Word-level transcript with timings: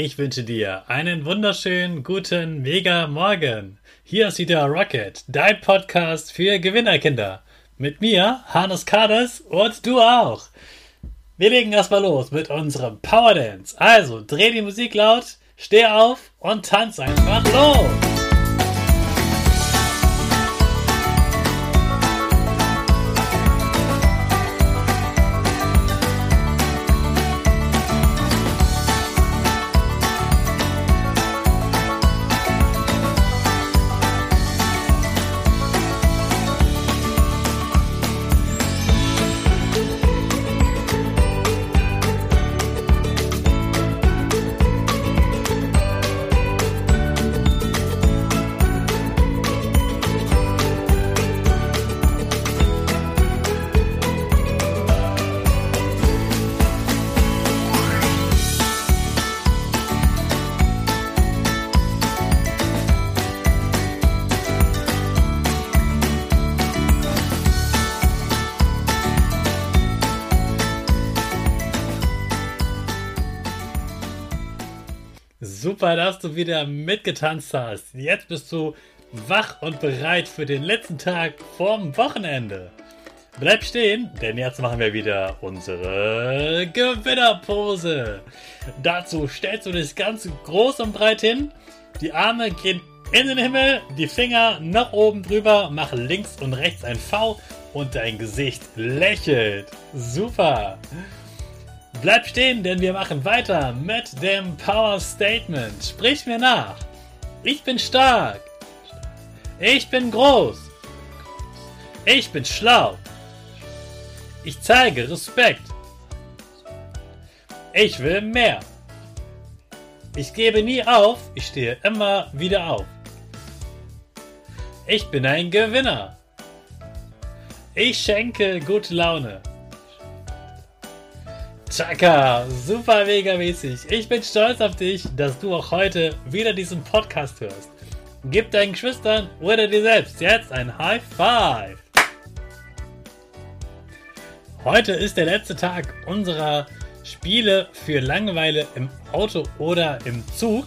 Ich 0.00 0.16
wünsche 0.16 0.44
dir 0.44 0.88
einen 0.88 1.24
wunderschönen 1.24 2.04
guten 2.04 2.62
Mega 2.62 3.08
Morgen. 3.08 3.78
Hier 4.04 4.28
ist 4.28 4.38
wieder 4.38 4.64
Rocket, 4.66 5.24
dein 5.26 5.60
Podcast 5.60 6.30
für 6.30 6.60
Gewinnerkinder. 6.60 7.42
Mit 7.78 8.00
mir, 8.00 8.44
Hannes 8.46 8.86
Kades 8.86 9.40
und 9.40 9.84
du 9.84 10.00
auch. 10.00 10.50
Wir 11.36 11.50
legen 11.50 11.72
erstmal 11.72 12.02
los 12.02 12.30
mit 12.30 12.48
unserem 12.48 13.00
Power 13.00 13.34
Dance. 13.34 13.74
Also 13.80 14.22
dreh 14.24 14.52
die 14.52 14.62
Musik 14.62 14.94
laut, 14.94 15.36
steh 15.56 15.86
auf 15.86 16.30
und 16.38 16.64
tanz 16.64 17.00
einfach 17.00 17.42
los. 17.52 18.07
Super, 75.60 75.96
dass 75.96 76.20
du 76.20 76.36
wieder 76.36 76.66
mitgetanzt 76.66 77.52
hast. 77.52 77.92
Jetzt 77.92 78.28
bist 78.28 78.52
du 78.52 78.76
wach 79.10 79.60
und 79.60 79.80
bereit 79.80 80.28
für 80.28 80.46
den 80.46 80.62
letzten 80.62 80.98
Tag 80.98 81.34
vorm 81.56 81.96
Wochenende. 81.96 82.70
Bleib 83.40 83.64
stehen, 83.64 84.08
denn 84.22 84.38
jetzt 84.38 84.60
machen 84.60 84.78
wir 84.78 84.92
wieder 84.92 85.36
unsere 85.40 86.68
Gewinnerpose. 86.72 88.20
Dazu 88.84 89.26
stellst 89.26 89.66
du 89.66 89.72
dich 89.72 89.96
ganz 89.96 90.28
groß 90.44 90.78
und 90.78 90.92
breit 90.92 91.22
hin. 91.22 91.50
Die 92.00 92.12
Arme 92.12 92.52
gehen 92.52 92.80
in 93.10 93.26
den 93.26 93.38
Himmel, 93.38 93.80
die 93.96 94.06
Finger 94.06 94.60
nach 94.60 94.92
oben 94.92 95.24
drüber, 95.24 95.70
mach 95.72 95.92
links 95.92 96.36
und 96.40 96.52
rechts 96.52 96.84
ein 96.84 96.98
V 96.98 97.40
und 97.74 97.96
dein 97.96 98.16
Gesicht 98.16 98.62
lächelt. 98.76 99.66
Super. 99.92 100.78
Bleib 102.00 102.28
stehen, 102.28 102.62
denn 102.62 102.80
wir 102.80 102.92
machen 102.92 103.24
weiter 103.24 103.72
mit 103.72 104.22
dem 104.22 104.56
Power 104.56 105.00
Statement. 105.00 105.82
Sprich 105.82 106.26
mir 106.26 106.38
nach. 106.38 106.76
Ich 107.42 107.62
bin 107.64 107.78
stark. 107.78 108.40
Ich 109.58 109.88
bin 109.88 110.10
groß. 110.10 110.58
Ich 112.04 112.30
bin 112.30 112.44
schlau. 112.44 112.96
Ich 114.44 114.60
zeige 114.60 115.10
Respekt. 115.10 115.62
Ich 117.72 117.98
will 117.98 118.20
mehr. 118.20 118.60
Ich 120.16 120.32
gebe 120.32 120.62
nie 120.62 120.84
auf, 120.84 121.18
ich 121.34 121.46
stehe 121.46 121.76
immer 121.82 122.28
wieder 122.32 122.70
auf. 122.70 122.86
Ich 124.86 125.04
bin 125.08 125.26
ein 125.26 125.50
Gewinner. 125.50 126.16
Ich 127.74 127.98
schenke 127.98 128.58
gute 128.60 128.94
Laune. 128.94 129.40
Chaka, 131.78 132.44
super 132.66 133.04
mega 133.04 133.36
mäßig. 133.36 133.88
Ich 133.88 134.08
bin 134.08 134.20
stolz 134.20 134.60
auf 134.60 134.74
dich, 134.74 135.04
dass 135.14 135.38
du 135.38 135.54
auch 135.54 135.70
heute 135.70 136.12
wieder 136.28 136.52
diesen 136.52 136.82
Podcast 136.82 137.40
hörst. 137.40 137.70
Gib 138.24 138.50
deinen 138.50 138.72
Geschwistern 138.72 139.30
oder 139.40 139.68
dir 139.68 139.82
selbst 139.82 140.20
jetzt 140.20 140.50
ein 140.50 140.76
High 140.76 141.00
Five. 141.16 141.78
Heute 144.64 144.90
ist 144.90 145.16
der 145.16 145.26
letzte 145.26 145.54
Tag 145.54 145.94
unserer 146.06 146.66
Spiele 147.04 147.68
für 147.72 148.00
Langeweile 148.00 148.66
im 148.74 148.90
Auto 149.12 149.44
oder 149.58 150.00
im 150.04 150.24
Zug. 150.34 150.66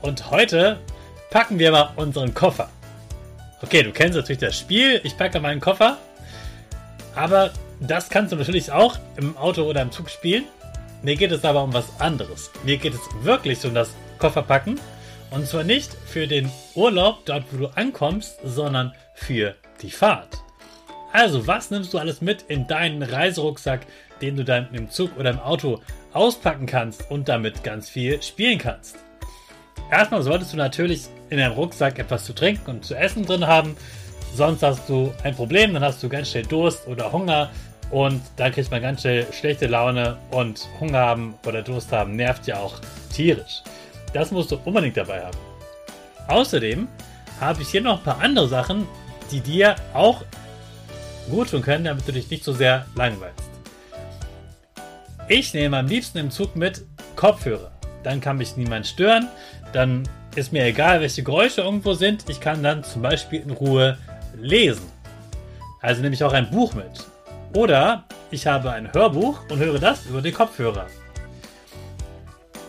Und 0.00 0.30
heute 0.30 0.78
packen 1.28 1.58
wir 1.58 1.72
mal 1.72 1.92
unseren 1.96 2.32
Koffer. 2.32 2.70
Okay, 3.60 3.82
du 3.82 3.92
kennst 3.92 4.16
natürlich 4.16 4.40
das 4.40 4.58
Spiel. 4.58 4.98
Ich 5.04 5.14
packe 5.18 5.40
meinen 5.40 5.60
Koffer. 5.60 5.98
Aber 7.14 7.52
das 7.80 8.08
kannst 8.08 8.32
du 8.32 8.36
natürlich 8.36 8.72
auch 8.72 8.98
im 9.16 9.36
Auto 9.36 9.62
oder 9.62 9.82
im 9.82 9.92
Zug 9.92 10.10
spielen. 10.10 10.44
Mir 11.02 11.16
geht 11.16 11.32
es 11.32 11.44
aber 11.44 11.62
um 11.62 11.72
was 11.72 12.00
anderes. 12.00 12.50
Mir 12.64 12.78
geht 12.78 12.94
es 12.94 13.00
wirklich 13.22 13.64
um 13.64 13.74
das 13.74 13.94
Kofferpacken. 14.18 14.80
Und 15.30 15.46
zwar 15.46 15.64
nicht 15.64 15.92
für 16.06 16.26
den 16.26 16.50
Urlaub, 16.74 17.24
dort 17.26 17.44
wo 17.50 17.58
du 17.58 17.66
ankommst, 17.68 18.38
sondern 18.44 18.92
für 19.14 19.54
die 19.82 19.90
Fahrt. 19.90 20.38
Also, 21.12 21.46
was 21.46 21.70
nimmst 21.70 21.94
du 21.94 21.98
alles 21.98 22.20
mit 22.20 22.42
in 22.42 22.66
deinen 22.66 23.02
Reiserucksack, 23.02 23.80
den 24.20 24.36
du 24.36 24.44
dann 24.44 24.72
im 24.72 24.90
Zug 24.90 25.16
oder 25.18 25.30
im 25.30 25.38
Auto 25.38 25.80
auspacken 26.12 26.66
kannst 26.66 27.10
und 27.10 27.28
damit 27.28 27.64
ganz 27.64 27.88
viel 27.88 28.22
spielen 28.22 28.58
kannst? 28.58 28.96
Erstmal 29.90 30.22
solltest 30.22 30.52
du 30.52 30.56
natürlich 30.56 31.06
in 31.30 31.38
deinem 31.38 31.52
Rucksack 31.52 31.98
etwas 31.98 32.24
zu 32.24 32.34
trinken 32.34 32.70
und 32.70 32.84
zu 32.84 32.94
essen 32.94 33.24
drin 33.24 33.46
haben. 33.46 33.76
Sonst 34.36 34.62
hast 34.62 34.86
du 34.86 35.14
ein 35.22 35.34
Problem, 35.34 35.72
dann 35.72 35.82
hast 35.82 36.02
du 36.02 36.10
ganz 36.10 36.30
schnell 36.30 36.44
Durst 36.44 36.86
oder 36.86 37.10
Hunger 37.10 37.50
und 37.90 38.20
dann 38.36 38.52
kriegt 38.52 38.70
man 38.70 38.82
ganz 38.82 39.00
schnell 39.00 39.26
schlechte 39.32 39.66
Laune 39.66 40.18
und 40.30 40.68
Hunger 40.78 40.98
haben 40.98 41.34
oder 41.46 41.62
Durst 41.62 41.90
haben 41.90 42.16
nervt 42.16 42.46
ja 42.46 42.58
auch 42.58 42.74
tierisch. 43.10 43.62
Das 44.12 44.30
musst 44.32 44.50
du 44.50 44.58
unbedingt 44.66 44.98
dabei 44.98 45.24
haben. 45.24 45.38
Außerdem 46.28 46.86
habe 47.40 47.62
ich 47.62 47.68
hier 47.68 47.80
noch 47.80 47.96
ein 47.96 48.04
paar 48.04 48.20
andere 48.20 48.46
Sachen, 48.46 48.86
die 49.30 49.40
dir 49.40 49.74
auch 49.94 50.22
gut 51.30 51.48
tun 51.48 51.62
können, 51.62 51.84
damit 51.84 52.06
du 52.06 52.12
dich 52.12 52.28
nicht 52.28 52.44
so 52.44 52.52
sehr 52.52 52.84
langweilst. 52.94 53.42
Ich 55.28 55.54
nehme 55.54 55.78
am 55.78 55.86
liebsten 55.86 56.18
im 56.18 56.30
Zug 56.30 56.56
mit 56.56 56.84
Kopfhörer. 57.16 57.70
Dann 58.02 58.20
kann 58.20 58.36
mich 58.36 58.58
niemand 58.58 58.86
stören. 58.86 59.28
Dann 59.72 60.06
ist 60.34 60.52
mir 60.52 60.64
egal, 60.64 61.00
welche 61.00 61.22
Geräusche 61.22 61.62
irgendwo 61.62 61.94
sind. 61.94 62.28
Ich 62.28 62.38
kann 62.38 62.62
dann 62.62 62.84
zum 62.84 63.00
Beispiel 63.00 63.40
in 63.40 63.52
Ruhe 63.52 63.96
lesen. 64.36 64.90
Also 65.80 66.02
nehme 66.02 66.14
ich 66.14 66.24
auch 66.24 66.32
ein 66.32 66.50
Buch 66.50 66.74
mit. 66.74 67.06
Oder 67.54 68.04
ich 68.30 68.46
habe 68.46 68.70
ein 68.70 68.92
Hörbuch 68.92 69.40
und 69.50 69.58
höre 69.58 69.78
das 69.78 70.06
über 70.06 70.20
die 70.20 70.32
Kopfhörer. 70.32 70.86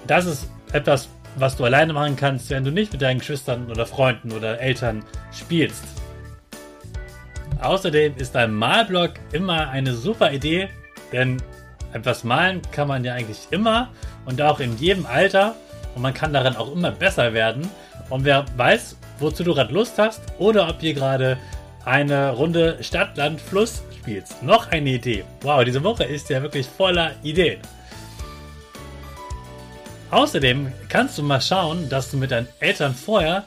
Das 0.05 0.25
ist 0.25 0.49
etwas, 0.71 1.09
was 1.35 1.55
du 1.55 1.65
alleine 1.65 1.93
machen 1.93 2.15
kannst, 2.15 2.49
wenn 2.49 2.63
du 2.63 2.71
nicht 2.71 2.91
mit 2.91 3.01
deinen 3.01 3.19
Geschwistern 3.19 3.69
oder 3.69 3.85
Freunden 3.85 4.31
oder 4.31 4.59
Eltern 4.59 5.03
spielst. 5.31 5.83
Außerdem 7.61 8.15
ist 8.17 8.35
ein 8.35 8.53
Malblock 8.53 9.13
immer 9.31 9.69
eine 9.69 9.93
super 9.93 10.31
Idee, 10.31 10.69
denn 11.11 11.41
etwas 11.93 12.23
malen 12.23 12.61
kann 12.71 12.87
man 12.87 13.03
ja 13.03 13.13
eigentlich 13.13 13.47
immer 13.51 13.89
und 14.25 14.41
auch 14.41 14.59
in 14.59 14.77
jedem 14.77 15.05
Alter 15.05 15.55
und 15.95 16.01
man 16.01 16.13
kann 16.13 16.33
darin 16.33 16.55
auch 16.55 16.71
immer 16.71 16.91
besser 16.91 17.33
werden. 17.33 17.69
Und 18.09 18.23
wer 18.23 18.45
weiß, 18.55 18.95
wozu 19.19 19.43
du 19.43 19.53
gerade 19.53 19.73
Lust 19.73 19.97
hast 19.97 20.21
oder 20.37 20.69
ob 20.69 20.81
ihr 20.83 20.93
gerade 20.93 21.37
eine 21.87 22.31
Runde 22.31 22.77
Stadt, 22.81 23.15
Land, 23.15 23.39
Fluss 23.39 23.81
spielst. 23.97 24.43
Noch 24.43 24.71
eine 24.71 24.89
Idee. 24.89 25.23
Wow, 25.41 25.63
diese 25.63 25.83
Woche 25.83 26.03
ist 26.03 26.29
ja 26.29 26.41
wirklich 26.41 26.67
voller 26.67 27.15
Ideen. 27.23 27.61
Außerdem 30.11 30.71
kannst 30.89 31.17
du 31.17 31.23
mal 31.23 31.41
schauen, 31.41 31.89
dass 31.89 32.11
du 32.11 32.17
mit 32.17 32.31
deinen 32.31 32.47
Eltern 32.59 32.93
vorher 32.93 33.45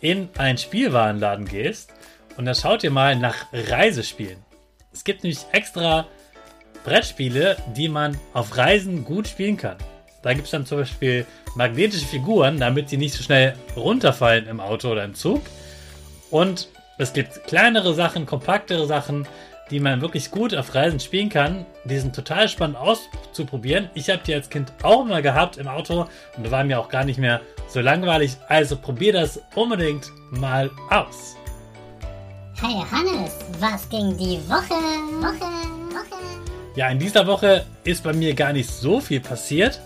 in 0.00 0.28
einen 0.38 0.58
Spielwarenladen 0.58 1.46
gehst 1.46 1.92
und 2.36 2.46
dann 2.46 2.54
schaut 2.54 2.82
ihr 2.82 2.90
mal 2.90 3.14
nach 3.16 3.46
Reisespielen. 3.52 4.38
Es 4.92 5.04
gibt 5.04 5.22
nämlich 5.22 5.40
extra 5.52 6.06
Brettspiele, 6.84 7.56
die 7.76 7.88
man 7.88 8.18
auf 8.32 8.56
Reisen 8.56 9.04
gut 9.04 9.28
spielen 9.28 9.56
kann. 9.56 9.76
Da 10.22 10.32
gibt 10.32 10.46
es 10.46 10.50
dann 10.50 10.66
zum 10.66 10.78
Beispiel 10.78 11.26
magnetische 11.56 12.06
Figuren, 12.06 12.58
damit 12.58 12.90
die 12.90 12.96
nicht 12.96 13.14
so 13.14 13.22
schnell 13.22 13.54
runterfallen 13.76 14.46
im 14.48 14.60
Auto 14.60 14.90
oder 14.90 15.04
im 15.04 15.14
Zug. 15.14 15.42
Und 16.30 16.68
es 16.98 17.12
gibt 17.12 17.44
kleinere 17.44 17.94
Sachen, 17.94 18.26
kompaktere 18.26 18.86
Sachen, 18.86 19.26
die 19.70 19.80
man 19.80 20.02
wirklich 20.02 20.30
gut 20.30 20.54
auf 20.54 20.74
Reisen 20.74 21.00
spielen 21.00 21.30
kann. 21.30 21.64
Die 21.84 21.98
sind 21.98 22.14
total 22.14 22.48
spannend 22.48 22.76
auszuprobieren. 22.76 23.88
Ich 23.94 24.10
habe 24.10 24.20
die 24.26 24.34
als 24.34 24.50
Kind 24.50 24.72
auch 24.82 25.04
mal 25.04 25.22
gehabt 25.22 25.56
im 25.56 25.66
Auto 25.66 26.06
und 26.36 26.50
war 26.50 26.62
mir 26.64 26.78
auch 26.78 26.88
gar 26.88 27.04
nicht 27.04 27.18
mehr 27.18 27.40
so 27.68 27.80
langweilig. 27.80 28.36
Also 28.48 28.76
probier 28.76 29.14
das 29.14 29.40
unbedingt 29.54 30.10
mal 30.30 30.70
aus. 30.90 31.36
Hey 32.60 32.84
Hannes, 32.90 33.32
was 33.58 33.88
ging 33.88 34.16
die 34.16 34.38
Woche? 34.48 34.74
Woche, 35.20 35.50
Woche. 35.90 36.22
Ja, 36.76 36.88
in 36.90 36.98
dieser 36.98 37.26
Woche 37.26 37.64
ist 37.84 38.04
bei 38.04 38.12
mir 38.12 38.34
gar 38.34 38.52
nicht 38.52 38.70
so 38.70 39.00
viel 39.00 39.20
passiert. 39.20 39.80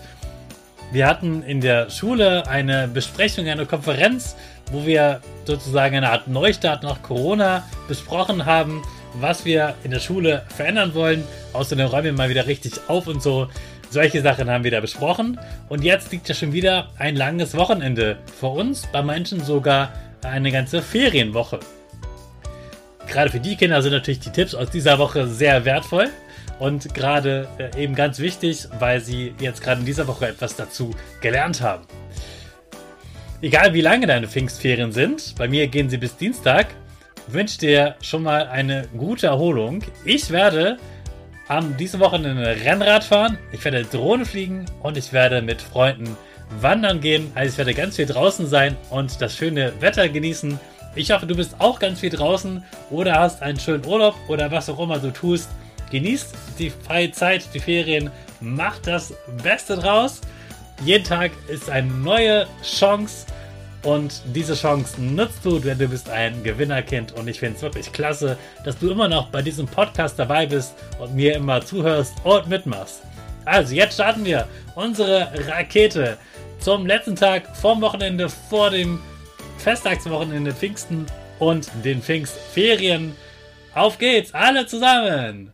Wir 0.91 1.05
hatten 1.05 1.43
in 1.43 1.59
der 1.59 1.89
Schule 1.89 2.47
eine 2.47 2.87
Besprechung, 2.87 3.47
eine 3.47 3.65
Konferenz, 3.65 4.37
wo 4.71 4.85
wir 4.85 5.19
sozusagen 5.43 5.97
eine 5.97 6.09
Art 6.09 6.27
Neustart 6.27 6.83
nach 6.83 7.01
Corona 7.01 7.63
besprochen 7.89 8.45
haben, 8.45 8.81
was 9.15 9.43
wir 9.43 9.75
in 9.83 9.91
der 9.91 9.99
Schule 9.99 10.43
verändern 10.47 10.93
wollen. 10.93 11.23
Außerdem 11.51 11.87
räumen 11.87 12.05
wir 12.05 12.13
mal 12.13 12.29
wieder 12.29 12.47
richtig 12.47 12.73
auf 12.87 13.07
und 13.07 13.21
so. 13.21 13.49
Solche 13.89 14.21
Sachen 14.21 14.49
haben 14.49 14.63
wir 14.63 14.71
da 14.71 14.79
besprochen. 14.79 15.39
Und 15.67 15.83
jetzt 15.83 16.11
liegt 16.11 16.29
ja 16.29 16.35
schon 16.35 16.53
wieder 16.53 16.89
ein 16.97 17.17
langes 17.17 17.55
Wochenende 17.55 18.17
vor 18.39 18.53
uns, 18.53 18.87
bei 18.91 19.01
manchen 19.01 19.43
sogar 19.43 19.91
eine 20.23 20.51
ganze 20.51 20.81
Ferienwoche. 20.81 21.59
Gerade 23.07 23.29
für 23.29 23.39
die 23.39 23.55
Kinder 23.55 23.81
sind 23.81 23.93
natürlich 23.93 24.19
die 24.19 24.31
Tipps 24.31 24.55
aus 24.55 24.69
dieser 24.69 24.99
Woche 24.99 25.27
sehr 25.27 25.65
wertvoll 25.65 26.09
und 26.59 26.93
gerade 26.93 27.47
äh, 27.57 27.81
eben 27.81 27.95
ganz 27.95 28.19
wichtig, 28.19 28.67
weil 28.79 29.01
sie 29.01 29.33
jetzt 29.39 29.61
gerade 29.61 29.81
in 29.81 29.85
dieser 29.85 30.07
Woche 30.07 30.27
etwas 30.27 30.55
dazu 30.55 30.91
gelernt 31.21 31.61
haben. 31.61 31.85
Egal 33.41 33.73
wie 33.73 33.81
lange 33.81 34.07
deine 34.07 34.27
Pfingstferien 34.27 34.91
sind, 34.91 35.35
bei 35.37 35.47
mir 35.47 35.67
gehen 35.67 35.89
sie 35.89 35.97
bis 35.97 36.17
Dienstag, 36.17 36.67
wünsche 37.27 37.59
dir 37.59 37.95
schon 38.01 38.23
mal 38.23 38.47
eine 38.47 38.87
gute 38.97 39.27
Erholung. 39.27 39.83
Ich 40.05 40.31
werde 40.31 40.77
am 41.47 41.77
diese 41.77 41.99
Wochenende 41.99 42.45
Rennrad 42.63 43.03
fahren, 43.03 43.37
ich 43.51 43.63
werde 43.63 43.83
Drohne 43.83 44.25
fliegen 44.25 44.65
und 44.81 44.97
ich 44.97 45.13
werde 45.13 45.41
mit 45.41 45.61
Freunden 45.61 46.17
wandern 46.61 46.99
gehen. 46.99 47.31
Also 47.35 47.51
ich 47.51 47.57
werde 47.57 47.73
ganz 47.73 47.95
viel 47.95 48.05
draußen 48.05 48.47
sein 48.47 48.75
und 48.89 49.21
das 49.21 49.35
schöne 49.35 49.73
Wetter 49.79 50.09
genießen. 50.09 50.59
Ich 50.95 51.11
hoffe, 51.11 51.27
du 51.27 51.35
bist 51.35 51.55
auch 51.59 51.79
ganz 51.79 51.99
viel 51.99 52.09
draußen 52.09 52.63
oder 52.89 53.19
hast 53.19 53.41
einen 53.41 53.59
schönen 53.59 53.85
Urlaub 53.85 54.15
oder 54.27 54.49
was 54.49 54.69
auch 54.69 54.79
immer 54.79 54.97
du 54.97 55.11
tust. 55.11 55.49
Genießt 55.91 56.33
die 56.59 56.69
freie 56.69 57.11
Zeit, 57.11 57.47
die 57.53 57.59
Ferien, 57.59 58.11
macht 58.41 58.87
das 58.87 59.13
Beste 59.43 59.77
draus. 59.77 60.21
Jeden 60.83 61.03
Tag 61.03 61.31
ist 61.47 61.69
eine 61.69 61.91
neue 61.91 62.47
Chance 62.63 63.25
und 63.83 64.21
diese 64.33 64.53
Chance 64.53 65.01
nutzt 65.01 65.43
du, 65.43 65.59
denn 65.59 65.77
du 65.77 65.87
bist 65.87 66.09
ein 66.09 66.43
Gewinnerkind 66.43 67.13
und 67.13 67.27
ich 67.27 67.39
finde 67.39 67.55
es 67.55 67.61
wirklich 67.61 67.91
klasse, 67.91 68.37
dass 68.63 68.77
du 68.77 68.91
immer 68.91 69.07
noch 69.07 69.29
bei 69.29 69.41
diesem 69.41 69.65
Podcast 69.65 70.19
dabei 70.19 70.45
bist 70.45 70.73
und 70.99 71.15
mir 71.15 71.35
immer 71.35 71.63
zuhörst 71.63 72.13
und 72.23 72.47
mitmachst. 72.47 73.01
Also 73.45 73.73
jetzt 73.73 73.93
starten 73.93 74.25
wir 74.25 74.47
unsere 74.75 75.31
Rakete 75.47 76.17
zum 76.59 76.85
letzten 76.85 77.15
Tag 77.15 77.55
vom 77.55 77.81
Wochenende 77.81 78.27
vor 78.29 78.71
dem 78.71 78.99
Festtagswochenende 79.57 80.51
Pfingsten 80.51 81.05
und 81.39 81.69
den 81.83 82.01
Pfingstferien. 82.01 83.15
Auf 83.73 83.97
geht's, 83.97 84.33
alle 84.33 84.65
zusammen! 84.65 85.53